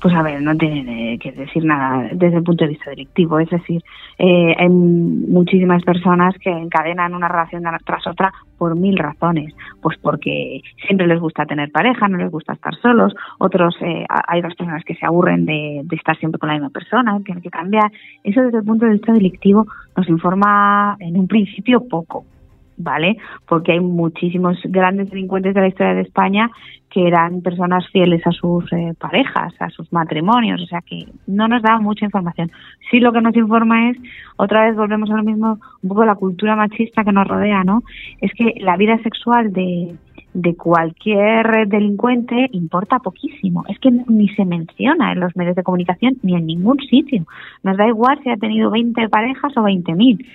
Pues 0.01 0.15
a 0.15 0.23
ver, 0.23 0.41
no 0.41 0.57
tiene 0.57 1.19
que 1.19 1.31
decir 1.31 1.63
nada 1.63 2.09
desde 2.11 2.37
el 2.37 2.43
punto 2.43 2.63
de 2.63 2.71
vista 2.71 2.89
directivo. 2.89 3.39
Es 3.39 3.49
decir, 3.51 3.83
eh, 4.17 4.55
hay 4.57 4.67
muchísimas 4.67 5.83
personas 5.83 6.33
que 6.39 6.49
encadenan 6.49 7.13
una 7.13 7.27
relación 7.27 7.63
tras 7.85 8.07
otra 8.07 8.33
por 8.57 8.75
mil 8.75 8.97
razones. 8.97 9.53
Pues 9.79 9.97
porque 10.01 10.61
siempre 10.87 11.05
les 11.05 11.19
gusta 11.19 11.45
tener 11.45 11.71
pareja, 11.71 12.07
no 12.07 12.17
les 12.17 12.31
gusta 12.31 12.53
estar 12.53 12.73
solos. 12.81 13.13
Otros, 13.37 13.75
eh, 13.81 14.05
hay 14.27 14.39
otras 14.39 14.55
personas 14.55 14.83
que 14.83 14.95
se 14.95 15.05
aburren 15.05 15.45
de, 15.45 15.81
de 15.83 15.95
estar 15.95 16.17
siempre 16.17 16.39
con 16.39 16.49
la 16.49 16.55
misma 16.55 16.71
persona, 16.71 17.19
tienen 17.23 17.43
que 17.43 17.51
cambiar. 17.51 17.91
Eso 18.23 18.41
desde 18.41 18.57
el 18.57 18.65
punto 18.65 18.87
de 18.87 18.93
vista 18.93 19.13
delictivo 19.13 19.67
nos 19.95 20.09
informa 20.09 20.97
en 20.99 21.15
un 21.15 21.27
principio 21.27 21.87
poco. 21.87 22.25
¿vale? 22.77 23.17
Porque 23.47 23.73
hay 23.73 23.79
muchísimos 23.79 24.57
grandes 24.63 25.11
delincuentes 25.11 25.53
de 25.53 25.61
la 25.61 25.67
historia 25.67 25.93
de 25.93 26.01
España 26.01 26.49
que 26.91 27.07
eran 27.07 27.41
personas 27.41 27.87
fieles 27.89 28.21
a 28.27 28.31
sus 28.31 28.71
eh, 28.73 28.93
parejas, 28.99 29.53
a 29.59 29.69
sus 29.69 29.91
matrimonios, 29.93 30.61
o 30.61 30.65
sea 30.65 30.81
que 30.81 31.07
no 31.25 31.47
nos 31.47 31.61
da 31.61 31.79
mucha 31.79 32.05
información. 32.05 32.51
Sí 32.89 32.99
lo 32.99 33.13
que 33.13 33.21
nos 33.21 33.35
informa 33.35 33.89
es, 33.89 33.97
otra 34.35 34.65
vez 34.65 34.75
volvemos 34.75 35.09
a 35.09 35.15
lo 35.15 35.23
mismo, 35.23 35.57
un 35.81 35.89
poco 35.89 36.05
la 36.05 36.15
cultura 36.15 36.55
machista 36.55 37.03
que 37.03 37.13
nos 37.13 37.27
rodea, 37.27 37.63
¿no? 37.63 37.81
Es 38.19 38.31
que 38.33 38.55
la 38.59 38.75
vida 38.75 38.97
sexual 39.03 39.53
de, 39.53 39.95
de 40.33 40.55
cualquier 40.55 41.67
delincuente 41.67 42.49
importa 42.51 42.99
poquísimo. 42.99 43.63
Es 43.69 43.79
que 43.79 43.89
ni 43.89 44.27
se 44.29 44.43
menciona 44.43 45.13
en 45.13 45.21
los 45.21 45.35
medios 45.35 45.55
de 45.55 45.63
comunicación 45.63 46.17
ni 46.23 46.35
en 46.35 46.45
ningún 46.45 46.77
sitio. 46.79 47.25
Nos 47.63 47.77
da 47.77 47.87
igual 47.87 48.19
si 48.21 48.29
ha 48.29 48.37
tenido 48.37 48.69
20 48.69 49.07
parejas 49.09 49.55
o 49.55 49.61
20.000 49.61 50.25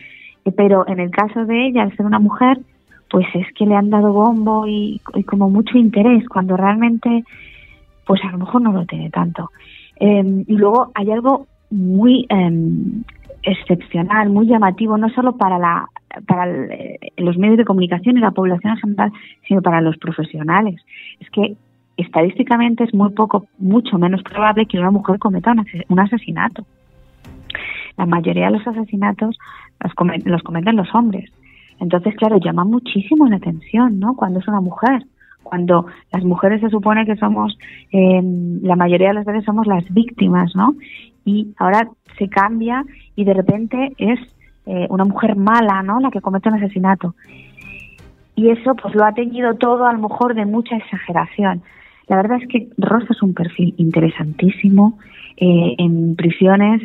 pero 0.53 0.87
en 0.87 1.01
el 1.01 1.11
caso 1.11 1.45
de 1.45 1.67
ella, 1.67 1.83
al 1.83 1.97
ser 1.97 2.07
una 2.07 2.19
mujer, 2.19 2.59
pues 3.11 3.27
es 3.35 3.47
que 3.55 3.67
le 3.67 3.75
han 3.75 3.91
dado 3.91 4.13
bombo 4.13 4.67
y, 4.67 5.01
como 5.27 5.49
mucho 5.49 5.79
interés, 5.79 6.29
cuando 6.29 6.57
realmente 6.57 7.25
pues 8.05 8.21
a 8.25 8.31
lo 8.31 8.39
mejor 8.39 8.63
no 8.63 8.73
lo 8.73 8.87
tiene 8.87 9.11
tanto. 9.11 9.51
Em, 9.97 10.45
y 10.47 10.57
luego 10.57 10.93
hay 10.95 11.11
algo 11.11 11.47
muy 11.71 12.27
em, 12.29 13.03
excepcional, 13.43 14.31
muy 14.31 14.47
llamativo, 14.47 14.97
no 14.97 15.09
solo 15.11 15.37
para, 15.37 15.59
la, 15.59 15.89
para 16.27 16.49
eh, 16.49 16.99
los 17.17 17.37
medios 17.37 17.59
de 17.59 17.65
comunicación 17.65 18.17
y 18.17 18.21
la 18.21 18.31
población 18.31 18.73
en 18.75 18.79
general, 18.79 19.13
sino 19.47 19.63
para 19.63 19.81
los 19.81 19.97
profesionales. 19.99 20.81
Es 21.21 21.31
que 21.31 21.57
estadísticamente 21.97 22.85
es 22.85 22.95
muy 22.95 23.11
poco, 23.11 23.47
mucho 23.59 23.99
menos 23.99 24.23
probable 24.23 24.67
que 24.67 24.79
una 24.79 24.91
mujer 24.91 25.19
cometa 25.19 25.55
un 25.89 26.01
asesinato. 26.01 26.65
La 27.97 28.07
mayoría 28.07 28.47
de 28.47 28.59
los 28.59 28.67
asesinatos 28.67 29.39
los, 29.81 29.95
cometen 30.43 30.77
los 30.77 30.95
hombres. 30.95 31.31
Entonces, 31.81 32.15
claro, 32.17 32.39
llama 32.39 32.65
muchísimo 32.65 33.27
la 33.29 33.37
atención, 33.37 34.01
¿no? 34.01 34.15
Cuando 34.17 34.41
es 34.41 34.49
una 34.49 34.61
mujer 34.61 35.03
cuando 35.47 35.87
las 36.13 36.25
mujeres 36.25 36.61
se 36.61 36.69
supone 36.69 37.07
que 37.07 37.17
somos, 37.17 37.57
eh, 37.93 38.21
la 38.63 38.77
mayoría 38.77 39.09
de 39.09 39.15
las 39.15 39.25
veces 39.25 39.45
somos 39.45 39.67
las 39.67 39.85
víctimas, 39.93 40.55
¿no? 40.55 40.75
Y 41.25 41.55
ahora 41.59 41.89
se 42.19 42.29
cambia 42.29 42.85
y 43.15 43.25
de 43.25 43.35
repente 43.35 43.93
es 43.99 44.19
eh, 44.67 44.87
una 44.91 45.05
mujer 45.05 45.37
mala, 45.37 45.83
¿no? 45.83 46.01
La 46.01 46.11
que 46.11 46.21
comete 46.21 46.49
un 46.49 46.57
asesinato. 46.57 47.15
Y 48.35 48.51
eso 48.51 48.75
pues 48.75 48.95
lo 48.95 49.05
ha 49.05 49.13
teñido 49.13 49.55
todo 49.55 49.87
a 49.87 49.93
lo 49.93 50.01
mejor 50.01 50.35
de 50.35 50.45
mucha 50.45 50.77
exageración. 50.77 51.63
La 52.09 52.17
verdad 52.17 52.39
es 52.43 52.49
que 52.49 52.69
Rosa 52.77 53.07
es 53.11 53.23
un 53.23 53.33
perfil 53.33 53.75
interesantísimo. 53.79 54.99
Eh, 55.39 55.75
en 55.79 56.17
prisiones, 56.17 56.83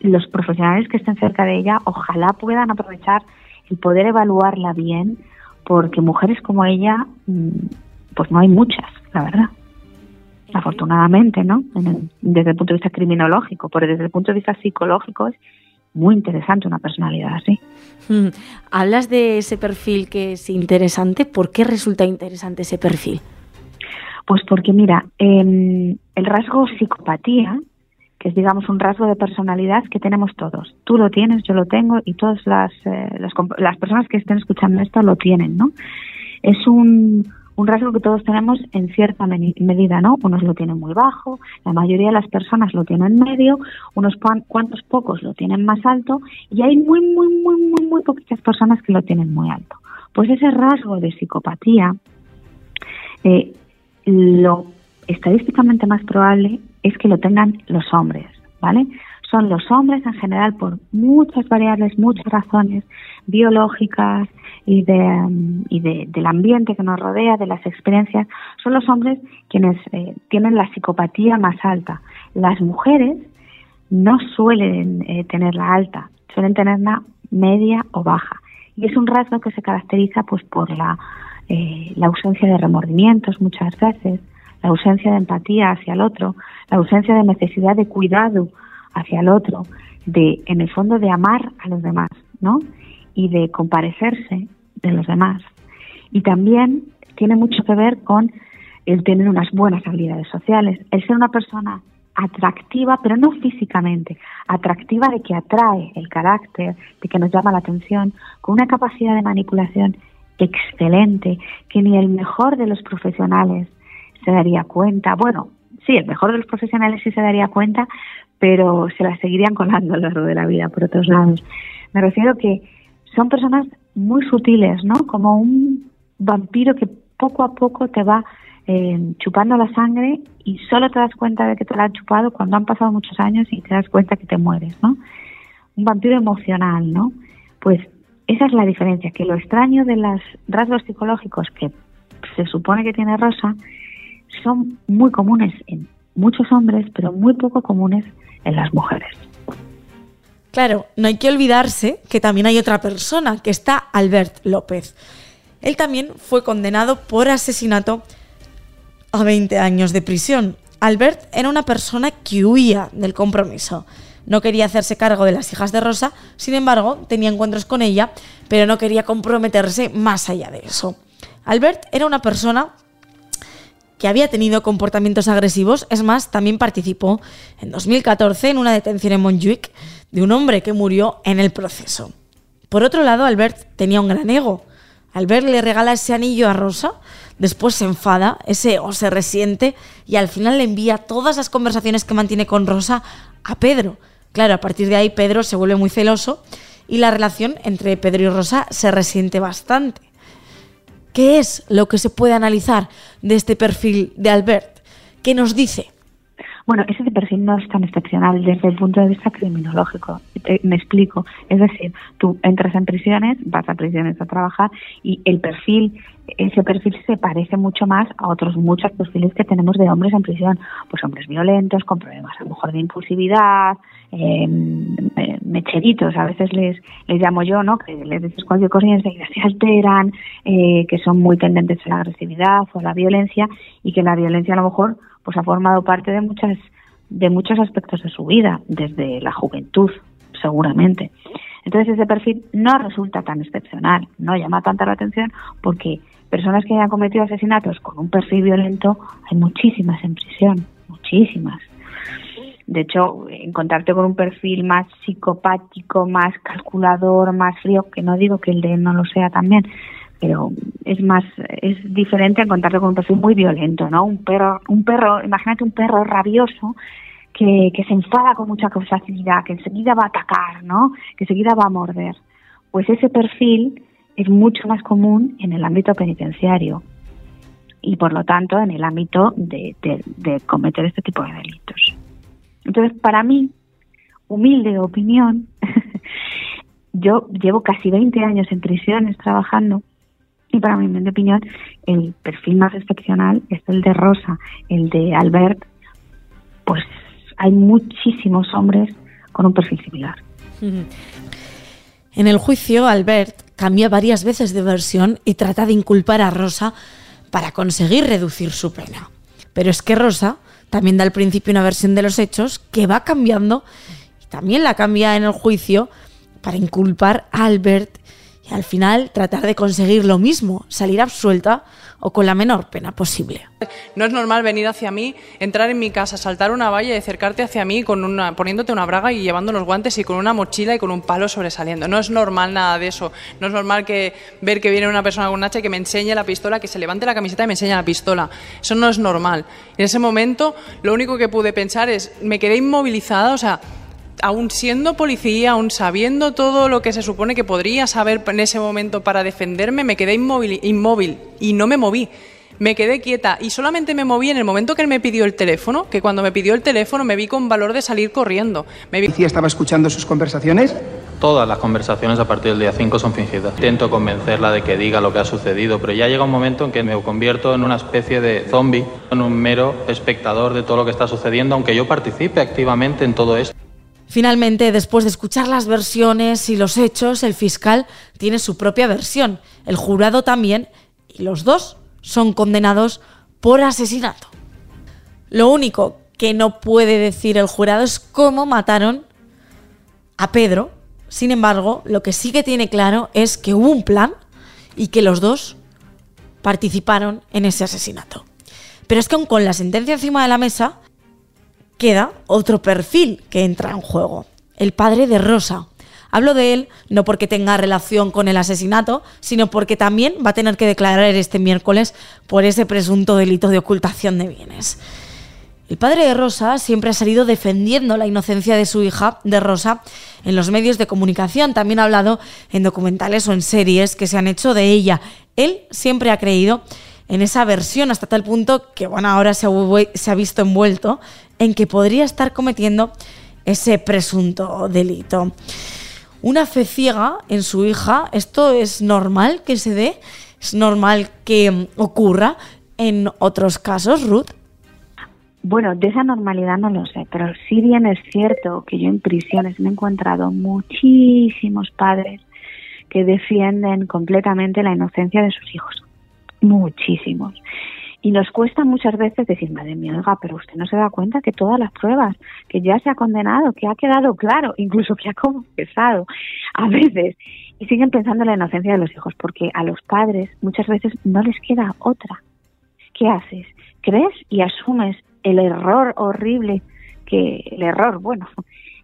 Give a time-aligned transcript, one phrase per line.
[0.00, 3.22] los profesionales que estén cerca de ella, ojalá puedan aprovechar
[3.72, 5.18] el poder evaluarla bien,
[5.64, 7.50] porque mujeres como ella, mm,
[8.14, 9.46] pues no hay muchas, la verdad.
[10.54, 11.64] Afortunadamente, ¿no?
[12.20, 15.34] desde el punto de vista criminológico, pero desde el punto de vista psicológico es
[15.94, 17.58] muy interesante una personalidad así.
[18.10, 18.28] Mm.
[18.70, 21.24] Hablas de ese perfil que es interesante.
[21.24, 23.20] ¿Por qué resulta interesante ese perfil?
[24.26, 27.58] Pues porque, mira, el rasgo psicopatía
[28.22, 30.76] que es digamos un rasgo de personalidad que tenemos todos.
[30.84, 34.80] Tú lo tienes, yo lo tengo y todas las, eh, las, personas que estén escuchando
[34.80, 35.72] esto lo tienen, ¿no?
[36.40, 37.26] Es un,
[37.56, 40.18] un rasgo que todos tenemos en cierta medida, ¿no?
[40.22, 43.58] Unos lo tienen muy bajo, la mayoría de las personas lo tienen medio,
[43.96, 44.14] unos
[44.46, 48.80] cuantos pocos lo tienen más alto y hay muy, muy, muy, muy, muy poquitas personas
[48.82, 49.74] que lo tienen muy alto.
[50.12, 51.92] Pues ese rasgo de psicopatía,
[53.24, 53.52] eh,
[54.04, 54.66] lo
[55.08, 58.26] estadísticamente más probable es que lo tengan los hombres,
[58.60, 58.86] ¿vale?
[59.30, 62.84] Son los hombres en general por muchas variables, muchas razones
[63.26, 64.28] biológicas
[64.66, 68.26] y, de, y del ambiente que nos rodea, de las experiencias,
[68.62, 72.02] son los hombres quienes eh, tienen la psicopatía más alta.
[72.34, 73.16] Las mujeres
[73.90, 78.36] no suelen eh, tenerla alta, suelen tenerla media o baja.
[78.76, 80.98] Y es un rasgo que se caracteriza pues por la,
[81.48, 84.20] eh, la ausencia de remordimientos muchas veces,
[84.62, 86.34] la ausencia de empatía hacia el otro,
[86.70, 88.48] la ausencia de necesidad de cuidado
[88.94, 89.62] hacia el otro,
[90.06, 92.58] de, en el fondo, de amar a los demás, ¿no?
[93.14, 94.48] Y de comparecerse
[94.82, 95.42] de los demás.
[96.10, 96.84] Y también
[97.16, 98.30] tiene mucho que ver con
[98.86, 101.80] el tener unas buenas habilidades sociales, el ser una persona
[102.14, 107.58] atractiva, pero no físicamente, atractiva de que atrae el carácter, de que nos llama la
[107.58, 109.96] atención, con una capacidad de manipulación
[110.38, 111.38] excelente,
[111.68, 113.68] que ni el mejor de los profesionales
[114.24, 115.14] se daría cuenta.
[115.14, 115.48] Bueno,
[115.86, 117.88] sí, el mejor de los profesionales sí se daría cuenta,
[118.38, 121.44] pero se las seguirían colando a lo largo de la vida por otros lados.
[121.92, 122.62] Me refiero que
[123.14, 125.06] son personas muy sutiles, ¿no?
[125.06, 128.24] Como un vampiro que poco a poco te va
[128.66, 132.30] eh, chupando la sangre y solo te das cuenta de que te la han chupado
[132.30, 134.96] cuando han pasado muchos años y te das cuenta que te mueres, ¿no?
[135.76, 137.12] Un vampiro emocional, ¿no?
[137.60, 137.80] Pues
[138.26, 141.70] esa es la diferencia, que lo extraño de los rasgos psicológicos que
[142.36, 143.54] se supone que tiene Rosa
[144.42, 148.04] son muy comunes en muchos hombres, pero muy poco comunes
[148.44, 149.10] en las mujeres.
[150.50, 154.94] Claro, no hay que olvidarse que también hay otra persona, que está Albert López.
[155.62, 158.02] Él también fue condenado por asesinato
[159.12, 160.56] a 20 años de prisión.
[160.80, 163.86] Albert era una persona que huía del compromiso.
[164.26, 168.10] No quería hacerse cargo de las hijas de Rosa, sin embargo, tenía encuentros con ella,
[168.48, 170.96] pero no quería comprometerse más allá de eso.
[171.44, 172.74] Albert era una persona
[174.02, 175.86] que había tenido comportamientos agresivos.
[175.88, 177.20] Es más, también participó
[177.60, 179.70] en 2014 en una detención en Montjuic
[180.10, 182.10] de un hombre que murió en el proceso.
[182.68, 184.64] Por otro lado, Albert tenía un gran ego.
[185.12, 186.94] Albert le regala ese anillo a Rosa,
[187.38, 192.02] después se enfada, ese o se resiente y al final le envía todas las conversaciones
[192.02, 193.04] que mantiene con Rosa
[193.44, 193.98] a Pedro.
[194.32, 196.42] Claro, a partir de ahí Pedro se vuelve muy celoso
[196.88, 200.11] y la relación entre Pedro y Rosa se resiente bastante.
[201.12, 202.88] ¿Qué es lo que se puede analizar
[203.20, 204.78] de este perfil de Albert?
[205.22, 205.90] ¿Qué nos dice?
[206.66, 210.20] Bueno, ese perfil no es tan excepcional desde el punto de vista criminológico.
[210.62, 211.24] me explico.
[211.48, 214.70] Es decir, tú entras en prisiones, vas a prisiones a trabajar
[215.02, 216.00] y el perfil,
[216.38, 220.22] ese perfil se parece mucho más a otros muchos perfiles que tenemos de hombres en
[220.22, 220.58] prisión.
[220.88, 223.76] Pues hombres violentos, con problemas a lo mejor de impulsividad,
[224.12, 224.46] eh,
[225.44, 226.76] mecheritos, a veces les,
[227.08, 227.78] les llamo yo, ¿no?
[227.78, 230.12] Que les dices cualquier cosa y enseguida se alteran,
[230.44, 233.48] eh, que son muy tendentes a la agresividad o a la violencia
[233.82, 236.58] y que la violencia a lo mejor pues ha formado parte de muchas
[237.10, 239.90] de muchos aspectos de su vida, desde la juventud,
[240.40, 241.10] seguramente.
[241.64, 246.00] Entonces ese perfil no resulta tan excepcional, no llama tanta la atención porque
[246.30, 248.98] personas que hayan cometido asesinatos con un perfil violento,
[249.30, 251.60] hay muchísimas en prisión, muchísimas.
[252.66, 258.38] De hecho, encontrarte con un perfil más psicopático, más calculador, más frío, que no digo
[258.38, 259.64] que el de él no lo sea también,
[260.22, 260.52] pero
[260.84, 264.04] es más, es diferente encontrarte con un perfil muy violento, ¿no?
[264.04, 266.76] Un perro, un perro, imagínate un perro rabioso
[267.34, 270.92] que, que se enfada con mucha facilidad, que enseguida va a atacar, ¿no?
[271.16, 272.14] Que enseguida va a morder.
[272.70, 273.82] Pues ese perfil
[274.14, 276.84] es mucho más común en el ámbito penitenciario
[277.80, 281.96] y por lo tanto en el ámbito de, de, cometer este tipo de delitos.
[282.64, 283.50] Entonces, para mí,
[284.28, 285.48] humilde opinión,
[286.92, 289.82] yo llevo casi 20 años en prisiones trabajando
[290.52, 291.40] y para mi opinión,
[291.86, 295.64] el perfil más excepcional es el de Rosa, el de Albert,
[296.64, 296.84] pues
[297.38, 298.94] hay muchísimos hombres
[299.32, 300.16] con un perfil similar.
[302.14, 306.74] En el juicio, Albert cambia varias veces de versión y trata de inculpar a Rosa
[307.30, 309.08] para conseguir reducir su pena.
[309.54, 310.36] Pero es que Rosa
[310.68, 313.64] también da al principio una versión de los hechos que va cambiando
[314.22, 315.88] y también la cambia en el juicio
[316.42, 317.98] para inculpar a Albert
[318.52, 321.64] al final tratar de conseguir lo mismo, salir absuelta
[322.04, 323.48] o con la menor pena posible.
[323.94, 327.44] No es normal venir hacia mí, entrar en mi casa, saltar una valla y acercarte
[327.44, 330.74] hacia mí con una, poniéndote una braga y llevando los guantes y con una mochila
[330.74, 331.86] y con un palo sobresaliendo.
[331.86, 333.12] No es normal nada de eso.
[333.38, 335.76] No es normal que ver que viene una persona con un hacha y que me
[335.76, 338.28] enseñe la pistola, que se levante la camiseta y me enseñe la pistola.
[338.60, 339.44] Eso no es normal.
[339.76, 343.60] En ese momento lo único que pude pensar es, me quedé inmovilizada, o sea,
[344.22, 348.58] aún siendo policía, aún sabiendo todo lo que se supone que podría saber en ese
[348.58, 352.08] momento para defenderme, me quedé inmóvil, inmóvil y no me moví.
[352.58, 355.34] Me quedé quieta y solamente me moví en el momento que él me pidió el
[355.34, 358.64] teléfono, que cuando me pidió el teléfono me vi con valor de salir corriendo.
[358.92, 359.08] Me vi...
[359.08, 360.76] ¿Policía estaba escuchando sus conversaciones?
[361.18, 363.54] Todas las conversaciones a partir del día 5 son fingidas.
[363.54, 366.72] Intento convencerla de que diga lo que ha sucedido, pero ya llega un momento en
[366.72, 370.84] que me convierto en una especie de zombie, en un mero espectador de todo lo
[370.84, 373.61] que está sucediendo, aunque yo participe activamente en todo esto.
[374.12, 377.86] Finalmente, después de escuchar las versiones y los hechos, el fiscal
[378.18, 380.68] tiene su propia versión, el jurado también,
[381.08, 383.00] y los dos son condenados
[383.40, 384.28] por asesinato.
[385.30, 389.06] Lo único que no puede decir el jurado es cómo mataron
[390.18, 390.72] a Pedro.
[391.08, 394.12] Sin embargo, lo que sí que tiene claro es que hubo un plan
[394.76, 395.56] y que los dos
[396.42, 398.26] participaron en ese asesinato.
[398.86, 400.80] Pero es que aun con la sentencia encima de la mesa,
[401.78, 405.66] queda otro perfil que entra en juego, el padre de Rosa.
[406.10, 410.34] Hablo de él no porque tenga relación con el asesinato, sino porque también va a
[410.34, 411.94] tener que declarar este miércoles
[412.26, 414.78] por ese presunto delito de ocultación de bienes.
[415.72, 419.80] El padre de Rosa siempre ha salido defendiendo la inocencia de su hija, de Rosa,
[420.22, 421.54] en los medios de comunicación.
[421.54, 425.00] También ha hablado en documentales o en series que se han hecho de ella.
[425.34, 426.60] Él siempre ha creído
[427.12, 430.98] en esa versión hasta tal punto que, bueno, ahora se ha, visto envuelto
[431.38, 432.90] en que podría estar cometiendo
[433.44, 435.30] ese presunto delito.
[436.22, 439.96] Una fe ciega en su hija, ¿esto es normal que se dé?
[440.40, 442.38] ¿Es normal que mm, ocurra
[442.78, 444.30] en otros casos, Ruth?
[445.42, 449.00] Bueno, de esa normalidad no lo sé, pero sí bien es cierto que yo en
[449.00, 452.22] prisiones me he encontrado muchísimos padres
[452.88, 455.82] que defienden completamente la inocencia de sus hijos.
[456.42, 457.34] Muchísimos.
[458.04, 461.20] Y nos cuesta muchas veces decir, madre mía, oiga, pero usted no se da cuenta
[461.20, 462.16] que todas las pruebas,
[462.48, 466.06] que ya se ha condenado, que ha quedado claro, incluso que ha confesado,
[466.54, 467.16] a veces,
[467.60, 470.92] y siguen pensando en la inocencia de los hijos, porque a los padres muchas veces
[471.04, 472.20] no les queda otra.
[472.92, 473.46] ¿Qué haces?
[473.82, 476.60] ¿Crees y asumes el error horrible
[477.06, 478.26] que, el error, bueno,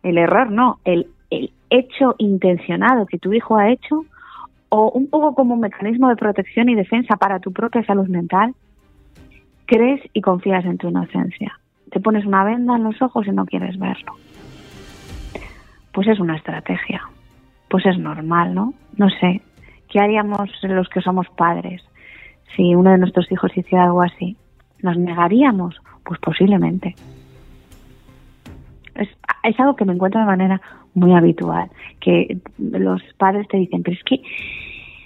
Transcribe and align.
el 0.05 0.17
error 0.17 0.53
no, 0.53 0.79
el, 0.85 1.09
el 1.31 1.51
hecho 1.71 2.15
intencionado 2.19 3.07
que 3.07 3.19
tu 3.19 3.33
hijo 3.33 3.57
ha 3.57 3.71
hecho, 3.71 4.05
o 4.71 4.91
un 4.91 5.09
poco 5.09 5.35
como 5.35 5.55
un 5.55 5.61
mecanismo 5.61 6.09
de 6.09 6.17
protección 6.17 6.69
y 6.69 6.75
defensa 6.75 7.17
para 7.17 7.41
tu 7.41 7.53
propia 7.53 7.85
salud 7.85 8.09
mental? 8.09 8.55
crees 9.69 10.01
y 10.15 10.23
confías 10.23 10.65
en 10.65 10.79
tu 10.79 10.89
inocencia. 10.89 11.61
Te 11.93 12.01
pones 12.01 12.25
una 12.27 12.43
venda 12.43 12.75
en 12.75 12.85
los 12.85 13.01
ojos 13.01 13.27
y 13.27 13.31
no 13.31 13.45
quieres 13.45 13.79
verlo. 13.79 14.15
Pues 15.93 16.09
es 16.09 16.19
una 16.19 16.37
estrategia. 16.37 17.03
Pues 17.69 17.85
es 17.87 17.99
normal, 17.99 18.55
¿no? 18.55 18.73
No 18.97 19.09
sé. 19.11 19.43
¿Qué 19.89 20.01
haríamos 20.01 20.51
los 20.63 20.89
que 20.89 21.03
somos 21.03 21.29
padres 21.37 21.83
si 22.57 22.75
uno 22.75 22.91
de 22.91 22.99
nuestros 22.99 23.31
hijos 23.31 23.57
hiciera 23.57 23.85
algo 23.85 24.03
así? 24.03 24.37
¿Nos 24.83 24.97
negaríamos? 24.97 25.77
Pues 26.03 26.19
posiblemente. 26.21 26.95
Es, 28.95 29.09
es 29.45 29.61
algo 29.61 29.77
que 29.77 29.85
me 29.85 29.93
encuentro 29.93 30.21
de 30.21 30.27
manera 30.27 30.61
muy 30.95 31.15
habitual, 31.15 31.71
que 32.01 32.39
los 32.59 33.03
padres 33.17 33.47
te 33.49 33.57
dicen, 33.57 33.83
pero 33.83 33.97
es 33.97 34.05
que 34.05 34.21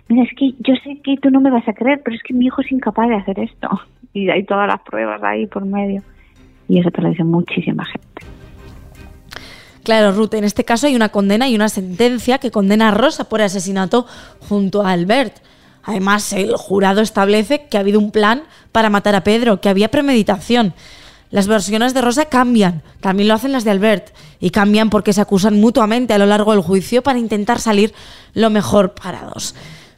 mira, 0.09 0.25
es 0.25 0.31
que 0.37 0.53
yo 0.61 0.75
sé 0.85 1.01
que 1.03 1.17
tú 1.17 1.31
no 1.31 1.41
me 1.41 1.51
vas 1.51 1.67
a 1.69 1.73
creer, 1.73 2.01
pero 2.05 2.17
es 2.17 2.23
que 2.23 2.35
mi 2.35 2.47
hijo 2.47 2.61
es 2.61 2.71
incapaz 2.71 3.09
de 3.09 3.17
hacer 3.17 3.39
esto. 3.39 3.69
Y 4.15 4.29
hay 4.29 4.45
todas 4.45 4.69
las 4.69 4.83
pruebas 4.83 5.23
ahí 5.23 5.47
por 5.47 5.65
medio. 5.65 6.03
Y 6.69 6.79
eso 6.79 6.91
te 6.91 7.01
lo 7.01 7.09
dice 7.09 7.25
muchísima 7.25 7.83
gente. 7.87 8.27
Claro, 9.85 10.13
Ruth, 10.13 10.35
en 10.35 10.45
este 10.45 10.65
caso 10.65 10.87
hay 10.87 10.95
una 10.95 11.09
condena 11.09 11.49
y 11.49 11.55
una 11.55 11.71
sentencia 11.71 12.37
que 12.37 12.51
condena 12.51 12.89
a 12.89 12.91
Rosa 12.91 13.31
por 13.31 13.41
asesinato 13.41 14.05
junto 14.39 14.83
a 14.83 14.93
Albert. 14.93 15.37
Además, 15.83 16.35
el 16.35 16.55
jurado 16.57 17.01
establece 17.01 17.67
que 17.71 17.79
ha 17.79 17.81
habido 17.81 17.99
un 17.99 18.11
plan 18.11 18.43
para 18.71 18.91
matar 18.91 19.15
a 19.15 19.25
Pedro, 19.25 19.63
que 19.63 19.71
había 19.71 19.89
premeditación. 19.89 20.75
Las 21.33 21.47
versiones 21.47 21.95
de 21.95 22.03
Rosa 22.03 22.27
cambian, 22.27 22.83
también 23.01 23.27
lo 23.27 23.35
hacen 23.35 23.53
las 23.53 23.65
de 23.65 23.71
Albert, 23.71 24.15
y 24.39 24.51
cambian 24.51 24.91
porque 24.91 25.15
se 25.15 25.21
acusan 25.23 25.59
mutuamente 25.59 26.13
a 26.13 26.19
lo 26.19 26.27
largo 26.27 26.53
del 26.53 26.61
juicio 26.61 27.03
para 27.03 27.19
intentar 27.19 27.59
salir 27.59 27.95
lo 28.35 28.51
mejor 28.51 28.95
parados. 28.95 29.55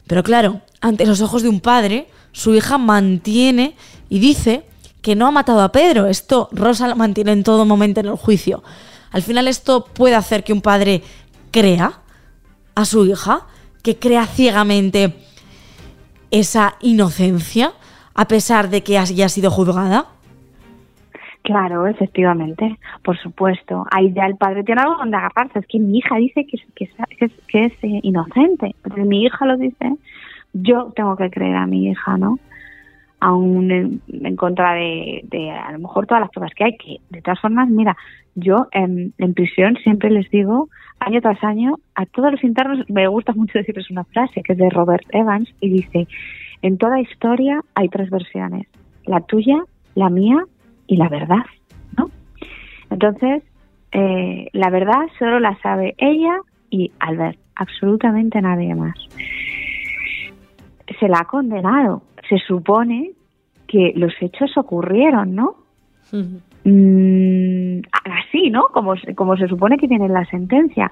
Pero 0.07 0.23
claro, 0.23 0.61
ante 0.79 1.05
los 1.05 1.19
ojos 1.19 1.43
de 1.43 1.49
un 1.49 1.59
padre, 1.59 2.07
su 2.31 2.55
hija 2.55 2.77
mantiene 2.77 3.75
y 4.07 4.19
dice 4.19 4.65
que 5.01 5.15
no 5.15 5.27
ha 5.27 5.31
matado 5.31 5.61
a 5.61 5.73
Pedro. 5.73 6.07
Esto 6.07 6.47
Rosa 6.53 6.87
lo 6.87 6.95
mantiene 6.95 7.33
en 7.33 7.43
todo 7.43 7.65
momento 7.65 7.99
en 7.99 8.07
el 8.07 8.15
juicio. 8.15 8.63
Al 9.11 9.21
final 9.21 9.49
esto 9.49 9.83
puede 9.83 10.15
hacer 10.15 10.43
que 10.43 10.53
un 10.53 10.61
padre 10.61 11.03
crea 11.51 11.99
a 12.75 12.85
su 12.85 13.05
hija, 13.05 13.45
que 13.83 13.99
crea 13.99 14.25
ciegamente 14.25 15.17
esa 16.31 16.77
inocencia 16.79 17.73
a 18.13 18.27
pesar 18.29 18.69
de 18.69 18.83
que 18.83 18.97
haya 18.97 19.27
sido 19.27 19.51
juzgada. 19.51 20.07
Claro, 21.45 21.85
efectivamente, 21.85 22.79
por 23.03 23.19
supuesto. 23.19 23.85
Ahí 23.91 24.11
ya 24.13 24.25
el 24.25 24.35
padre 24.35 24.63
tiene 24.63 24.81
algo 24.81 24.95
donde 24.97 25.15
agarrarse. 25.15 25.59
Es 25.59 25.67
que 25.67 25.77
mi 25.77 25.99
hija 25.99 26.15
dice 26.15 26.43
que, 26.47 26.57
que, 26.73 26.85
es, 27.23 27.31
que 27.47 27.65
es 27.65 27.73
eh, 27.83 27.99
inocente. 28.01 28.75
Mi 28.97 29.25
hija 29.25 29.45
lo 29.45 29.55
dice, 29.55 29.93
yo 30.53 30.91
tengo 30.95 31.15
que 31.15 31.29
creer 31.29 31.55
a 31.55 31.67
mi 31.67 31.87
hija, 31.91 32.17
¿no? 32.17 32.39
Aún 33.19 34.01
en, 34.07 34.35
contra 34.35 34.73
de, 34.73 35.21
de, 35.25 35.51
a 35.51 35.71
lo 35.71 35.77
mejor 35.77 36.07
todas 36.07 36.21
las 36.21 36.31
pruebas 36.31 36.51
que 36.55 36.63
hay, 36.63 36.77
que 36.77 36.97
de 37.11 37.21
todas 37.21 37.39
formas, 37.39 37.69
mira, 37.69 37.95
yo 38.33 38.67
en, 38.71 39.13
en 39.19 39.33
prisión 39.35 39.77
siempre 39.83 40.09
les 40.09 40.27
digo, 40.31 40.69
año 40.99 41.21
tras 41.21 41.43
año, 41.43 41.75
a 41.93 42.07
todos 42.07 42.31
los 42.31 42.43
internos, 42.43 42.89
me 42.89 43.07
gusta 43.07 43.33
mucho 43.33 43.59
decirles 43.59 43.91
una 43.91 44.03
frase 44.05 44.41
que 44.41 44.53
es 44.53 44.57
de 44.57 44.71
Robert 44.71 45.05
Evans 45.11 45.53
y 45.61 45.69
dice, 45.69 46.07
en 46.63 46.79
toda 46.79 46.99
historia 46.99 47.61
hay 47.75 47.87
tres 47.89 48.09
versiones, 48.09 48.65
la 49.05 49.21
tuya, 49.21 49.59
la 49.93 50.09
mía 50.09 50.43
y 50.87 50.97
la 50.97 51.09
verdad, 51.09 51.45
¿no? 51.97 52.09
Entonces, 52.89 53.43
eh, 53.91 54.49
la 54.53 54.69
verdad 54.69 55.07
solo 55.17 55.39
la 55.39 55.57
sabe 55.59 55.95
ella 55.97 56.39
y 56.69 56.91
Albert, 56.99 57.39
absolutamente 57.55 58.41
nadie 58.41 58.75
más. 58.75 58.95
Se 60.99 61.07
la 61.07 61.19
ha 61.19 61.25
condenado. 61.25 62.03
Se 62.29 62.37
supone 62.39 63.11
que 63.67 63.93
los 63.95 64.13
hechos 64.21 64.57
ocurrieron, 64.57 65.35
¿no? 65.35 65.55
Mm, 66.63 67.81
así, 68.03 68.49
¿no? 68.49 68.67
Como, 68.73 68.93
como 69.15 69.37
se 69.37 69.47
supone 69.47 69.77
que 69.77 69.87
tiene 69.87 70.07
la 70.09 70.25
sentencia 70.25 70.91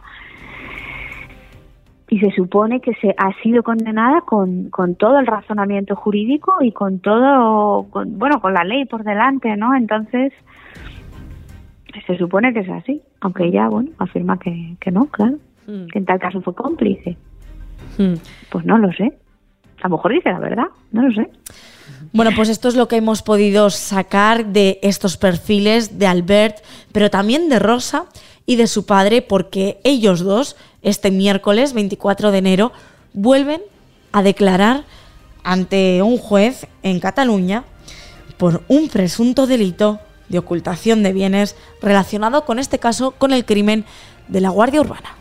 y 2.13 2.19
se 2.19 2.30
supone 2.30 2.80
que 2.80 2.93
se 3.02 3.15
ha 3.17 3.34
sido 3.41 3.63
condenada 3.63 4.21
con, 4.21 4.69
con 4.69 4.93
todo 4.93 5.17
el 5.17 5.26
razonamiento 5.26 5.95
jurídico 5.95 6.54
y 6.62 6.71
con 6.71 6.99
todo, 6.99 7.88
bueno, 8.06 8.39
con 8.39 8.54
la 8.54 8.63
ley 8.63 8.86
por 8.86 9.04
delante, 9.04 9.58
¿no? 9.58 9.73
Entonces, 9.73 10.32
se 12.06 12.15
supone 12.19 12.54
que 12.54 12.60
es 12.60 12.69
así, 12.69 13.02
aunque 13.19 13.45
ella, 13.45 13.67
bueno, 13.67 13.89
afirma 13.97 14.38
que, 14.38 14.76
que 14.80 14.91
no, 14.91 15.06
claro, 15.08 15.38
hmm. 15.65 15.88
que 15.88 15.97
en 15.97 16.06
tal 16.06 16.19
caso 16.19 16.39
fue 16.41 16.54
cómplice. 16.54 17.17
Hmm. 17.97 18.13
Pues 18.52 18.63
no 18.63 18.78
lo 18.78 18.93
sé. 18.93 19.12
A 19.82 19.88
lo 19.88 19.97
mejor 19.97 20.12
dice 20.12 20.30
la 20.30 20.39
verdad, 20.39 20.67
no 20.91 21.08
lo 21.08 21.15
sé. 21.15 21.32
Bueno, 22.13 22.30
pues 22.36 22.47
esto 22.49 22.67
es 22.67 22.76
lo 22.76 22.88
que 22.88 22.97
hemos 22.97 23.23
podido 23.23 23.71
sacar 23.71 24.45
de 24.45 24.78
estos 24.84 25.17
perfiles 25.17 25.97
de 25.97 26.06
Albert, 26.06 26.58
pero 26.91 27.10
también 27.10 27.49
de 27.49 27.58
Rosa 27.58 28.06
y 28.45 28.56
de 28.56 28.67
su 28.67 28.86
padre, 28.86 29.23
porque 29.23 29.80
ellos 29.84 30.19
dos, 30.19 30.56
este 30.83 31.11
miércoles 31.11 31.73
24 31.73 32.31
de 32.31 32.37
enero, 32.37 32.71
vuelven 33.13 33.61
a 34.11 34.21
declarar 34.21 34.85
ante 35.43 36.01
un 36.01 36.17
juez 36.17 36.67
en 36.83 36.99
Cataluña 36.99 37.63
por 38.37 38.63
un 38.67 38.89
presunto 38.89 39.47
delito 39.47 39.99
de 40.29 40.39
ocultación 40.39 41.03
de 41.03 41.13
bienes 41.13 41.55
relacionado 41.81 42.45
con 42.45 42.59
este 42.59 42.79
caso 42.79 43.11
con 43.11 43.33
el 43.33 43.45
crimen 43.45 43.85
de 44.27 44.41
la 44.41 44.49
Guardia 44.49 44.81
Urbana. 44.81 45.15